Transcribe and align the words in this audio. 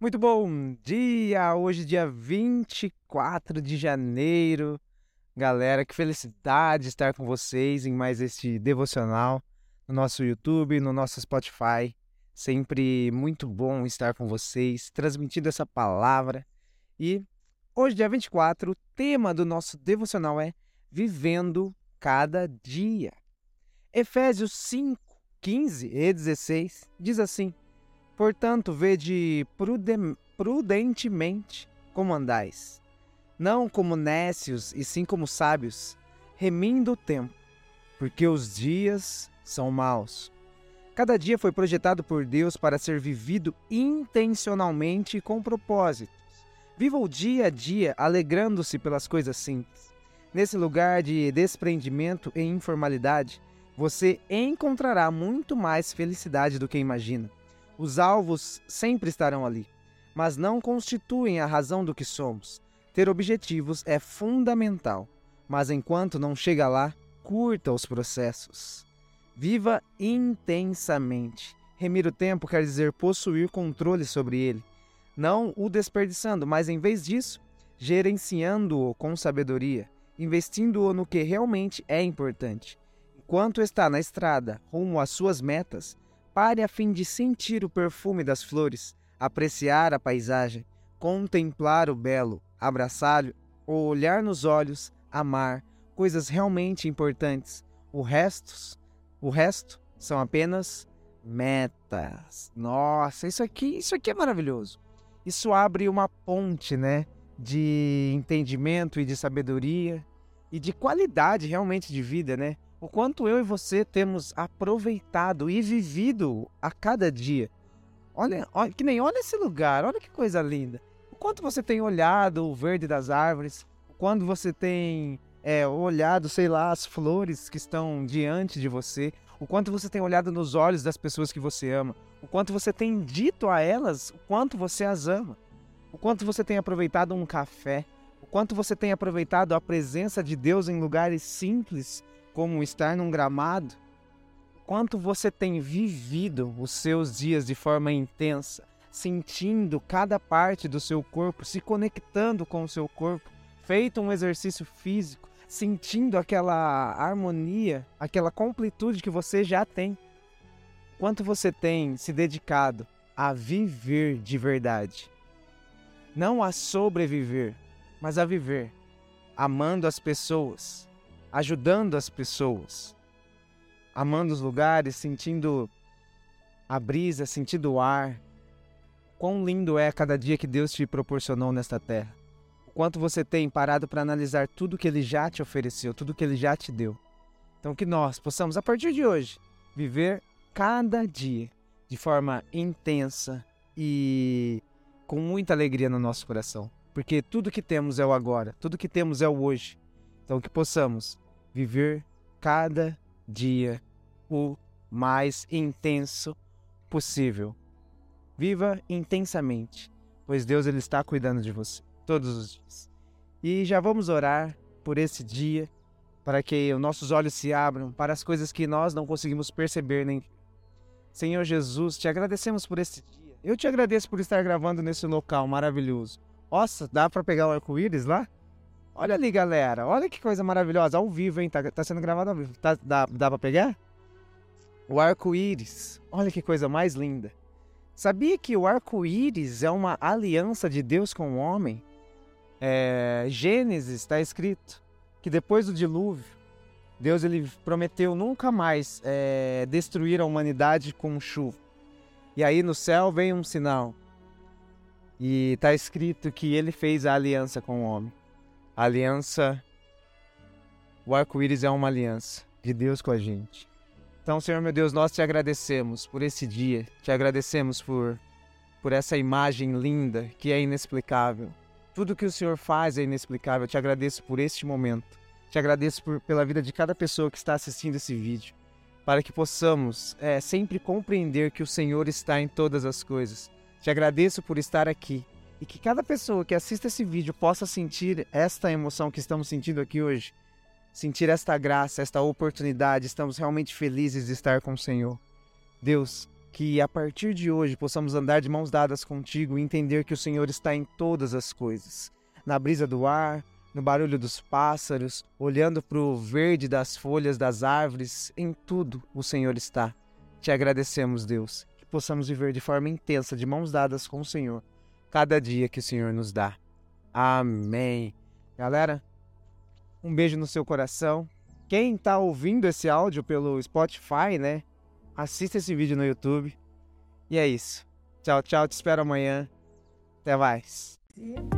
Muito 0.00 0.18
bom 0.18 0.74
dia! 0.82 1.54
Hoje, 1.54 1.84
dia 1.84 2.10
24 2.10 3.60
de 3.60 3.76
janeiro. 3.76 4.80
Galera, 5.36 5.84
que 5.84 5.94
felicidade 5.94 6.88
estar 6.88 7.12
com 7.12 7.26
vocês 7.26 7.84
em 7.84 7.92
mais 7.92 8.18
este 8.18 8.58
devocional 8.58 9.42
no 9.86 9.94
nosso 9.94 10.24
YouTube, 10.24 10.80
no 10.80 10.90
nosso 10.90 11.20
Spotify. 11.20 11.94
Sempre 12.32 13.10
muito 13.12 13.46
bom 13.46 13.84
estar 13.84 14.14
com 14.14 14.26
vocês, 14.26 14.88
transmitindo 14.90 15.50
essa 15.50 15.66
palavra. 15.66 16.46
E 16.98 17.22
hoje, 17.76 17.94
dia 17.94 18.08
24, 18.08 18.72
o 18.72 18.76
tema 18.96 19.34
do 19.34 19.44
nosso 19.44 19.76
devocional 19.76 20.40
é 20.40 20.54
Vivendo 20.90 21.76
Cada 21.98 22.48
Dia. 22.48 23.12
Efésios 23.92 24.54
5, 24.54 24.98
15 25.42 25.90
e 25.92 26.10
16 26.10 26.88
diz 26.98 27.18
assim. 27.18 27.52
Portanto, 28.20 28.74
vede 28.74 29.46
prudentemente 30.36 31.66
como 31.94 32.12
andais, 32.12 32.78
não 33.38 33.66
como 33.66 33.96
nécios, 33.96 34.74
e 34.74 34.84
sim 34.84 35.06
como 35.06 35.26
sábios, 35.26 35.96
remindo 36.36 36.92
o 36.92 36.96
tempo, 36.98 37.32
porque 37.98 38.26
os 38.26 38.54
dias 38.54 39.30
são 39.42 39.70
maus. 39.70 40.30
Cada 40.94 41.16
dia 41.16 41.38
foi 41.38 41.50
projetado 41.50 42.04
por 42.04 42.26
Deus 42.26 42.58
para 42.58 42.76
ser 42.76 43.00
vivido 43.00 43.54
intencionalmente 43.70 45.16
e 45.16 45.22
com 45.22 45.42
propósitos. 45.42 46.14
Viva 46.76 46.98
o 46.98 47.08
dia 47.08 47.46
a 47.46 47.50
dia 47.50 47.94
alegrando-se 47.96 48.78
pelas 48.78 49.08
coisas 49.08 49.38
simples. 49.38 49.90
Nesse 50.34 50.58
lugar 50.58 51.02
de 51.02 51.32
desprendimento 51.32 52.30
e 52.36 52.42
informalidade, 52.42 53.40
você 53.78 54.20
encontrará 54.28 55.10
muito 55.10 55.56
mais 55.56 55.90
felicidade 55.94 56.58
do 56.58 56.68
que 56.68 56.76
imagina. 56.76 57.30
Os 57.80 57.98
alvos 57.98 58.60
sempre 58.68 59.08
estarão 59.08 59.46
ali, 59.46 59.66
mas 60.14 60.36
não 60.36 60.60
constituem 60.60 61.40
a 61.40 61.46
razão 61.46 61.82
do 61.82 61.94
que 61.94 62.04
somos. 62.04 62.60
Ter 62.92 63.08
objetivos 63.08 63.82
é 63.86 63.98
fundamental, 63.98 65.08
mas 65.48 65.70
enquanto 65.70 66.18
não 66.18 66.36
chega 66.36 66.68
lá, 66.68 66.94
curta 67.22 67.72
os 67.72 67.86
processos. 67.86 68.84
Viva 69.34 69.82
intensamente. 69.98 71.56
Remir 71.78 72.06
o 72.06 72.12
tempo 72.12 72.46
quer 72.46 72.62
dizer 72.62 72.92
possuir 72.92 73.48
controle 73.48 74.04
sobre 74.04 74.38
ele, 74.38 74.62
não 75.16 75.54
o 75.56 75.70
desperdiçando, 75.70 76.46
mas 76.46 76.68
em 76.68 76.78
vez 76.78 77.02
disso, 77.02 77.40
gerenciando-o 77.78 78.94
com 78.94 79.16
sabedoria, 79.16 79.88
investindo-o 80.18 80.92
no 80.92 81.06
que 81.06 81.22
realmente 81.22 81.82
é 81.88 82.02
importante. 82.02 82.78
Enquanto 83.16 83.62
está 83.62 83.88
na 83.88 83.98
estrada 83.98 84.60
rumo 84.70 85.00
às 85.00 85.08
suas 85.08 85.40
metas, 85.40 85.96
Pare 86.40 86.62
a 86.62 86.68
fim 86.68 86.90
de 86.90 87.04
sentir 87.04 87.66
o 87.66 87.68
perfume 87.68 88.24
das 88.24 88.42
flores, 88.42 88.96
apreciar 89.18 89.92
a 89.92 90.00
paisagem, 90.00 90.64
contemplar 90.98 91.90
o 91.90 91.94
belo, 91.94 92.40
abraçar-lhe, 92.58 93.34
ou 93.66 93.88
olhar 93.88 94.22
nos 94.22 94.46
olhos, 94.46 94.90
amar, 95.12 95.62
coisas 95.94 96.30
realmente 96.30 96.88
importantes. 96.88 97.62
O 97.92 98.00
resto, 98.00 98.78
o 99.20 99.28
resto 99.28 99.78
são 99.98 100.18
apenas 100.18 100.88
metas. 101.22 102.50
Nossa, 102.56 103.28
isso 103.28 103.42
aqui, 103.42 103.76
isso 103.76 103.94
aqui 103.94 104.10
é 104.10 104.14
maravilhoso. 104.14 104.80
Isso 105.26 105.52
abre 105.52 105.90
uma 105.90 106.08
ponte, 106.08 106.74
né, 106.74 107.04
de 107.38 108.12
entendimento 108.14 108.98
e 108.98 109.04
de 109.04 109.14
sabedoria 109.14 110.02
e 110.50 110.58
de 110.58 110.72
qualidade 110.72 111.46
realmente 111.46 111.92
de 111.92 112.00
vida, 112.00 112.34
né? 112.34 112.56
O 112.80 112.88
quanto 112.88 113.28
eu 113.28 113.38
e 113.38 113.42
você 113.42 113.84
temos 113.84 114.32
aproveitado 114.34 115.50
e 115.50 115.60
vivido 115.60 116.50
a 116.62 116.70
cada 116.70 117.12
dia. 117.12 117.50
Olha, 118.14 118.48
olha, 118.54 118.72
que 118.72 118.82
nem 118.82 119.00
olha 119.00 119.18
esse 119.18 119.36
lugar, 119.36 119.84
olha 119.84 120.00
que 120.00 120.10
coisa 120.10 120.40
linda. 120.40 120.80
O 121.12 121.16
quanto 121.16 121.42
você 121.42 121.62
tem 121.62 121.82
olhado 121.82 122.46
o 122.46 122.54
verde 122.54 122.86
das 122.86 123.10
árvores, 123.10 123.66
o 123.88 123.94
quanto 123.94 124.24
você 124.24 124.52
tem 124.52 125.20
é, 125.42 125.66
olhado, 125.66 126.28
sei 126.28 126.48
lá, 126.48 126.70
as 126.70 126.86
flores 126.86 127.50
que 127.50 127.58
estão 127.58 128.06
diante 128.06 128.58
de 128.58 128.68
você, 128.68 129.12
o 129.38 129.46
quanto 129.46 129.70
você 129.70 129.88
tem 129.88 130.00
olhado 130.00 130.32
nos 130.32 130.54
olhos 130.54 130.82
das 130.82 130.96
pessoas 130.96 131.30
que 131.30 131.40
você 131.40 131.70
ama, 131.72 131.94
o 132.22 132.26
quanto 132.26 132.52
você 132.52 132.72
tem 132.72 133.00
dito 133.00 133.48
a 133.48 133.60
elas 133.60 134.10
o 134.10 134.18
quanto 134.26 134.56
você 134.56 134.84
as 134.84 135.06
ama, 135.06 135.36
o 135.92 135.98
quanto 135.98 136.24
você 136.24 136.42
tem 136.42 136.56
aproveitado 136.56 137.14
um 137.14 137.26
café, 137.26 137.84
o 138.22 138.26
quanto 138.26 138.54
você 138.54 138.74
tem 138.74 138.92
aproveitado 138.92 139.54
a 139.54 139.60
presença 139.60 140.22
de 140.22 140.36
Deus 140.36 140.68
em 140.68 140.80
lugares 140.80 141.22
simples 141.22 142.04
como 142.40 142.62
estar 142.62 142.96
num 142.96 143.10
gramado, 143.10 143.74
quanto 144.64 144.98
você 144.98 145.30
tem 145.30 145.60
vivido 145.60 146.54
os 146.58 146.70
seus 146.70 147.18
dias 147.18 147.46
de 147.46 147.54
forma 147.54 147.92
intensa, 147.92 148.66
sentindo 148.90 149.78
cada 149.78 150.18
parte 150.18 150.66
do 150.66 150.80
seu 150.80 151.02
corpo, 151.02 151.44
se 151.44 151.60
conectando 151.60 152.46
com 152.46 152.62
o 152.62 152.68
seu 152.68 152.88
corpo, 152.88 153.28
feito 153.64 154.00
um 154.00 154.10
exercício 154.10 154.64
físico, 154.64 155.28
sentindo 155.46 156.16
aquela 156.16 156.94
harmonia, 156.94 157.86
aquela 157.98 158.30
completude 158.30 159.02
que 159.02 159.10
você 159.10 159.44
já 159.44 159.66
tem. 159.66 159.98
Quanto 160.98 161.22
você 161.22 161.52
tem 161.52 161.94
se 161.98 162.10
dedicado 162.10 162.86
a 163.14 163.34
viver 163.34 164.16
de 164.16 164.38
verdade. 164.38 165.10
Não 166.16 166.42
a 166.42 166.52
sobreviver, 166.52 167.54
mas 168.00 168.16
a 168.16 168.24
viver, 168.24 168.72
amando 169.36 169.86
as 169.86 169.98
pessoas, 169.98 170.88
ajudando 171.32 171.96
as 171.96 172.08
pessoas, 172.08 172.96
amando 173.94 174.32
os 174.32 174.40
lugares, 174.40 174.96
sentindo 174.96 175.68
a 176.68 176.78
brisa, 176.78 177.26
sentindo 177.26 177.72
o 177.72 177.80
ar. 177.80 178.20
Quão 179.18 179.44
lindo 179.44 179.78
é 179.78 179.92
cada 179.92 180.16
dia 180.16 180.38
que 180.38 180.46
Deus 180.46 180.72
te 180.72 180.86
proporcionou 180.86 181.52
nesta 181.52 181.78
terra. 181.78 182.14
O 182.66 182.70
quanto 182.70 182.98
você 182.98 183.24
tem 183.24 183.50
parado 183.50 183.86
para 183.86 184.02
analisar 184.02 184.48
tudo 184.48 184.78
que 184.78 184.88
Ele 184.88 185.02
já 185.02 185.28
te 185.28 185.42
ofereceu, 185.42 185.92
tudo 185.92 186.14
que 186.14 186.24
Ele 186.24 186.36
já 186.36 186.56
te 186.56 186.72
deu. 186.72 186.96
Então, 187.58 187.74
que 187.74 187.84
nós 187.84 188.18
possamos, 188.18 188.56
a 188.56 188.62
partir 188.62 188.92
de 188.92 189.04
hoje, 189.04 189.38
viver 189.76 190.22
cada 190.54 191.06
dia 191.06 191.50
de 191.88 191.96
forma 191.96 192.42
intensa 192.52 193.44
e 193.76 194.62
com 195.06 195.20
muita 195.20 195.52
alegria 195.52 195.90
no 195.90 195.98
nosso 195.98 196.26
coração. 196.26 196.70
Porque 196.94 197.20
tudo 197.20 197.50
que 197.50 197.60
temos 197.60 197.98
é 197.98 198.06
o 198.06 198.12
agora, 198.12 198.54
tudo 198.60 198.78
que 198.78 198.88
temos 198.88 199.20
é 199.20 199.28
o 199.28 199.42
hoje. 199.42 199.78
Então, 200.30 200.40
que 200.40 200.48
possamos 200.48 201.18
viver 201.52 202.04
cada 202.40 202.96
dia 203.26 203.82
o 204.30 204.56
mais 204.88 205.44
intenso 205.50 206.36
possível. 206.88 207.52
Viva 208.38 208.80
intensamente, 208.88 209.90
pois 210.24 210.44
Deus 210.44 210.66
ele 210.66 210.78
está 210.78 211.02
cuidando 211.02 211.42
de 211.42 211.50
você 211.50 211.82
todos 212.06 212.28
os 212.28 212.52
dias. 212.52 212.88
E 213.42 213.64
já 213.64 213.80
vamos 213.80 214.08
orar 214.08 214.56
por 214.84 214.98
esse 214.98 215.24
dia, 215.24 215.68
para 216.24 216.44
que 216.44 216.72
os 216.72 216.80
nossos 216.80 217.10
olhos 217.10 217.34
se 217.34 217.52
abram 217.52 217.90
para 217.90 218.12
as 218.12 218.22
coisas 218.22 218.52
que 218.52 218.68
nós 218.68 218.94
não 218.94 219.04
conseguimos 219.04 219.50
perceber 219.50 220.06
nem 220.06 220.22
Senhor 221.12 221.42
Jesus, 221.42 221.98
te 221.98 222.06
agradecemos 222.06 222.66
por 222.66 222.78
esse 222.78 223.02
dia. 223.02 223.36
Eu 223.42 223.56
te 223.56 223.66
agradeço 223.66 224.08
por 224.08 224.20
estar 224.20 224.40
gravando 224.44 224.80
nesse 224.80 225.08
local 225.08 225.48
maravilhoso. 225.48 226.20
Nossa, 226.48 226.88
dá 226.92 227.10
para 227.10 227.24
pegar 227.24 227.48
o 227.48 227.50
arco-íris 227.50 228.04
lá? 228.04 228.28
Olha 228.94 229.14
ali, 229.14 229.30
galera. 229.30 229.86
Olha 229.86 230.08
que 230.08 230.20
coisa 230.20 230.42
maravilhosa. 230.42 230.98
Ao 230.98 231.08
vivo, 231.08 231.40
hein? 231.40 231.48
Tá, 231.48 231.70
tá 231.70 231.84
sendo 231.84 232.00
gravado 232.00 232.30
ao 232.30 232.36
vivo. 232.36 232.52
Tá, 232.58 232.76
dá, 232.82 233.06
dá 233.06 233.30
pra 233.30 233.38
pegar? 233.38 233.76
O 234.88 235.00
arco-íris. 235.00 236.00
Olha 236.10 236.30
que 236.30 236.42
coisa 236.42 236.68
mais 236.68 236.94
linda. 236.94 237.32
Sabia 237.94 238.36
que 238.36 238.56
o 238.56 238.66
arco-íris 238.66 239.62
é 239.62 239.70
uma 239.70 239.96
aliança 240.00 240.68
de 240.68 240.82
Deus 240.82 241.14
com 241.14 241.32
o 241.32 241.36
homem? 241.36 241.82
É, 242.60 243.26
Gênesis 243.28 243.94
está 243.94 244.20
escrito 244.20 244.82
que 245.22 245.30
depois 245.30 245.66
do 245.66 245.74
dilúvio, 245.74 246.24
Deus 246.98 247.24
ele 247.24 247.50
prometeu 247.64 248.14
nunca 248.14 248.50
mais 248.50 249.00
é, 249.04 249.66
destruir 249.68 250.20
a 250.20 250.24
humanidade 250.24 250.92
com 250.92 251.18
chuva. 251.20 251.56
E 252.36 252.44
aí 252.44 252.62
no 252.62 252.74
céu 252.74 253.12
vem 253.12 253.32
um 253.32 253.44
sinal. 253.44 253.94
E 255.18 255.52
está 255.52 255.74
escrito 255.74 256.32
que 256.32 256.54
ele 256.54 256.72
fez 256.72 257.04
a 257.04 257.14
aliança 257.14 257.60
com 257.60 257.82
o 257.82 257.84
homem 257.84 258.12
aliança. 258.84 259.62
O 261.04 261.14
arco-íris 261.14 261.64
é 261.64 261.70
uma 261.70 261.88
aliança 261.88 262.42
de 262.62 262.72
Deus 262.72 263.02
com 263.02 263.10
a 263.10 263.18
gente. 263.18 263.68
Então, 264.22 264.40
Senhor 264.40 264.62
meu 264.62 264.72
Deus, 264.72 264.92
nós 264.92 265.12
te 265.12 265.20
agradecemos 265.20 266.06
por 266.06 266.22
esse 266.22 266.46
dia, 266.46 266.86
te 267.02 267.12
agradecemos 267.12 267.82
por, 267.82 268.18
por 268.80 268.92
essa 268.92 269.16
imagem 269.18 269.78
linda 269.78 270.30
que 270.38 270.50
é 270.50 270.60
inexplicável. 270.60 271.50
Tudo 271.94 272.16
que 272.16 272.24
o 272.24 272.30
Senhor 272.30 272.56
faz 272.56 272.96
é 272.96 273.02
inexplicável. 273.02 273.64
Eu 273.64 273.68
te 273.68 273.76
agradeço 273.76 274.22
por 274.22 274.38
este 274.38 274.64
momento. 274.64 275.18
Te 275.50 275.58
agradeço 275.58 276.02
por, 276.02 276.20
pela 276.20 276.44
vida 276.44 276.62
de 276.62 276.72
cada 276.72 276.94
pessoa 276.94 277.30
que 277.30 277.36
está 277.36 277.54
assistindo 277.54 277.96
esse 277.96 278.14
vídeo, 278.14 278.54
para 279.04 279.22
que 279.22 279.32
possamos 279.32 280.16
é, 280.20 280.40
sempre 280.40 280.78
compreender 280.78 281.50
que 281.50 281.62
o 281.62 281.66
Senhor 281.66 282.08
está 282.08 282.40
em 282.40 282.48
todas 282.48 282.84
as 282.84 283.02
coisas. 283.02 283.50
Te 283.82 283.90
agradeço 283.90 284.40
por 284.40 284.56
estar 284.56 284.88
aqui 284.88 285.24
e 285.60 285.66
que 285.66 285.78
cada 285.78 286.02
pessoa 286.02 286.44
que 286.44 286.54
assista 286.54 286.86
esse 286.86 287.04
vídeo 287.04 287.34
possa 287.34 287.66
sentir 287.66 288.26
esta 288.32 288.72
emoção 288.72 289.10
que 289.10 289.20
estamos 289.20 289.48
sentindo 289.48 289.80
aqui 289.80 290.00
hoje, 290.00 290.32
sentir 290.92 291.28
esta 291.28 291.58
graça, 291.58 292.02
esta 292.02 292.20
oportunidade. 292.20 293.06
Estamos 293.06 293.36
realmente 293.36 293.74
felizes 293.74 294.26
de 294.26 294.32
estar 294.32 294.60
com 294.60 294.72
o 294.72 294.78
Senhor. 294.78 295.18
Deus, 295.82 296.28
Que 296.52 296.80
a 296.80 296.88
partir 296.88 297.32
de 297.32 297.50
hoje 297.50 297.76
possamos 297.76 298.14
andar 298.14 298.40
de 298.40 298.48
mãos 298.48 298.70
dadas 298.70 299.04
contigo 299.04 299.56
e 299.56 299.62
entender 299.62 300.04
que 300.04 300.14
o 300.14 300.16
Senhor 300.16 300.50
está 300.50 300.74
em 300.74 300.84
todas 300.84 301.32
as 301.32 301.52
coisas 301.52 302.10
na 302.44 302.58
brisa 302.58 302.86
do 302.86 303.06
ar, 303.06 303.44
no 303.74 303.82
barulho 303.82 304.18
dos 304.18 304.40
pássaros, 304.40 305.24
olhando 305.38 305.82
para 305.82 305.98
o 305.98 306.16
verde 306.16 306.66
das 306.66 306.96
folhas 306.96 307.38
das 307.38 307.62
árvores, 307.62 308.32
em 308.36 308.52
tudo 308.52 309.02
o 309.14 309.22
Senhor 309.22 309.56
está. 309.56 309.94
Te 310.40 310.50
agradecemos, 310.50 311.24
Deus, 311.24 311.66
que 311.76 311.86
possamos 311.86 312.28
viver 312.28 312.52
de 312.52 312.60
forma 312.60 312.88
intensa, 312.88 313.36
de 313.36 313.46
mãos 313.46 313.70
dadas 313.70 314.08
com 314.08 314.20
o 314.20 314.24
Senhor, 314.24 314.62
cada 315.10 315.40
dia 315.40 315.68
que 315.68 315.78
o 315.78 315.82
Senhor 315.82 316.12
nos 316.12 316.32
dá. 316.32 316.56
Amém. 317.12 318.14
Galera, 318.56 319.02
um 320.02 320.14
beijo 320.14 320.36
no 320.36 320.46
seu 320.46 320.64
coração. 320.64 321.28
Quem 321.68 321.94
está 321.94 322.18
ouvindo 322.18 322.66
esse 322.66 322.88
áudio 322.88 323.22
pelo 323.22 323.60
Spotify, 323.62 324.38
né? 324.38 324.62
Assista 325.16 325.58
esse 325.58 325.74
vídeo 325.74 325.96
no 325.96 326.04
YouTube. 326.04 326.56
E 327.28 327.38
é 327.38 327.46
isso. 327.46 327.86
Tchau, 328.22 328.42
tchau. 328.42 328.66
Te 328.66 328.72
espero 328.72 329.02
amanhã. 329.02 329.48
Até 330.22 330.36
mais. 330.36 330.98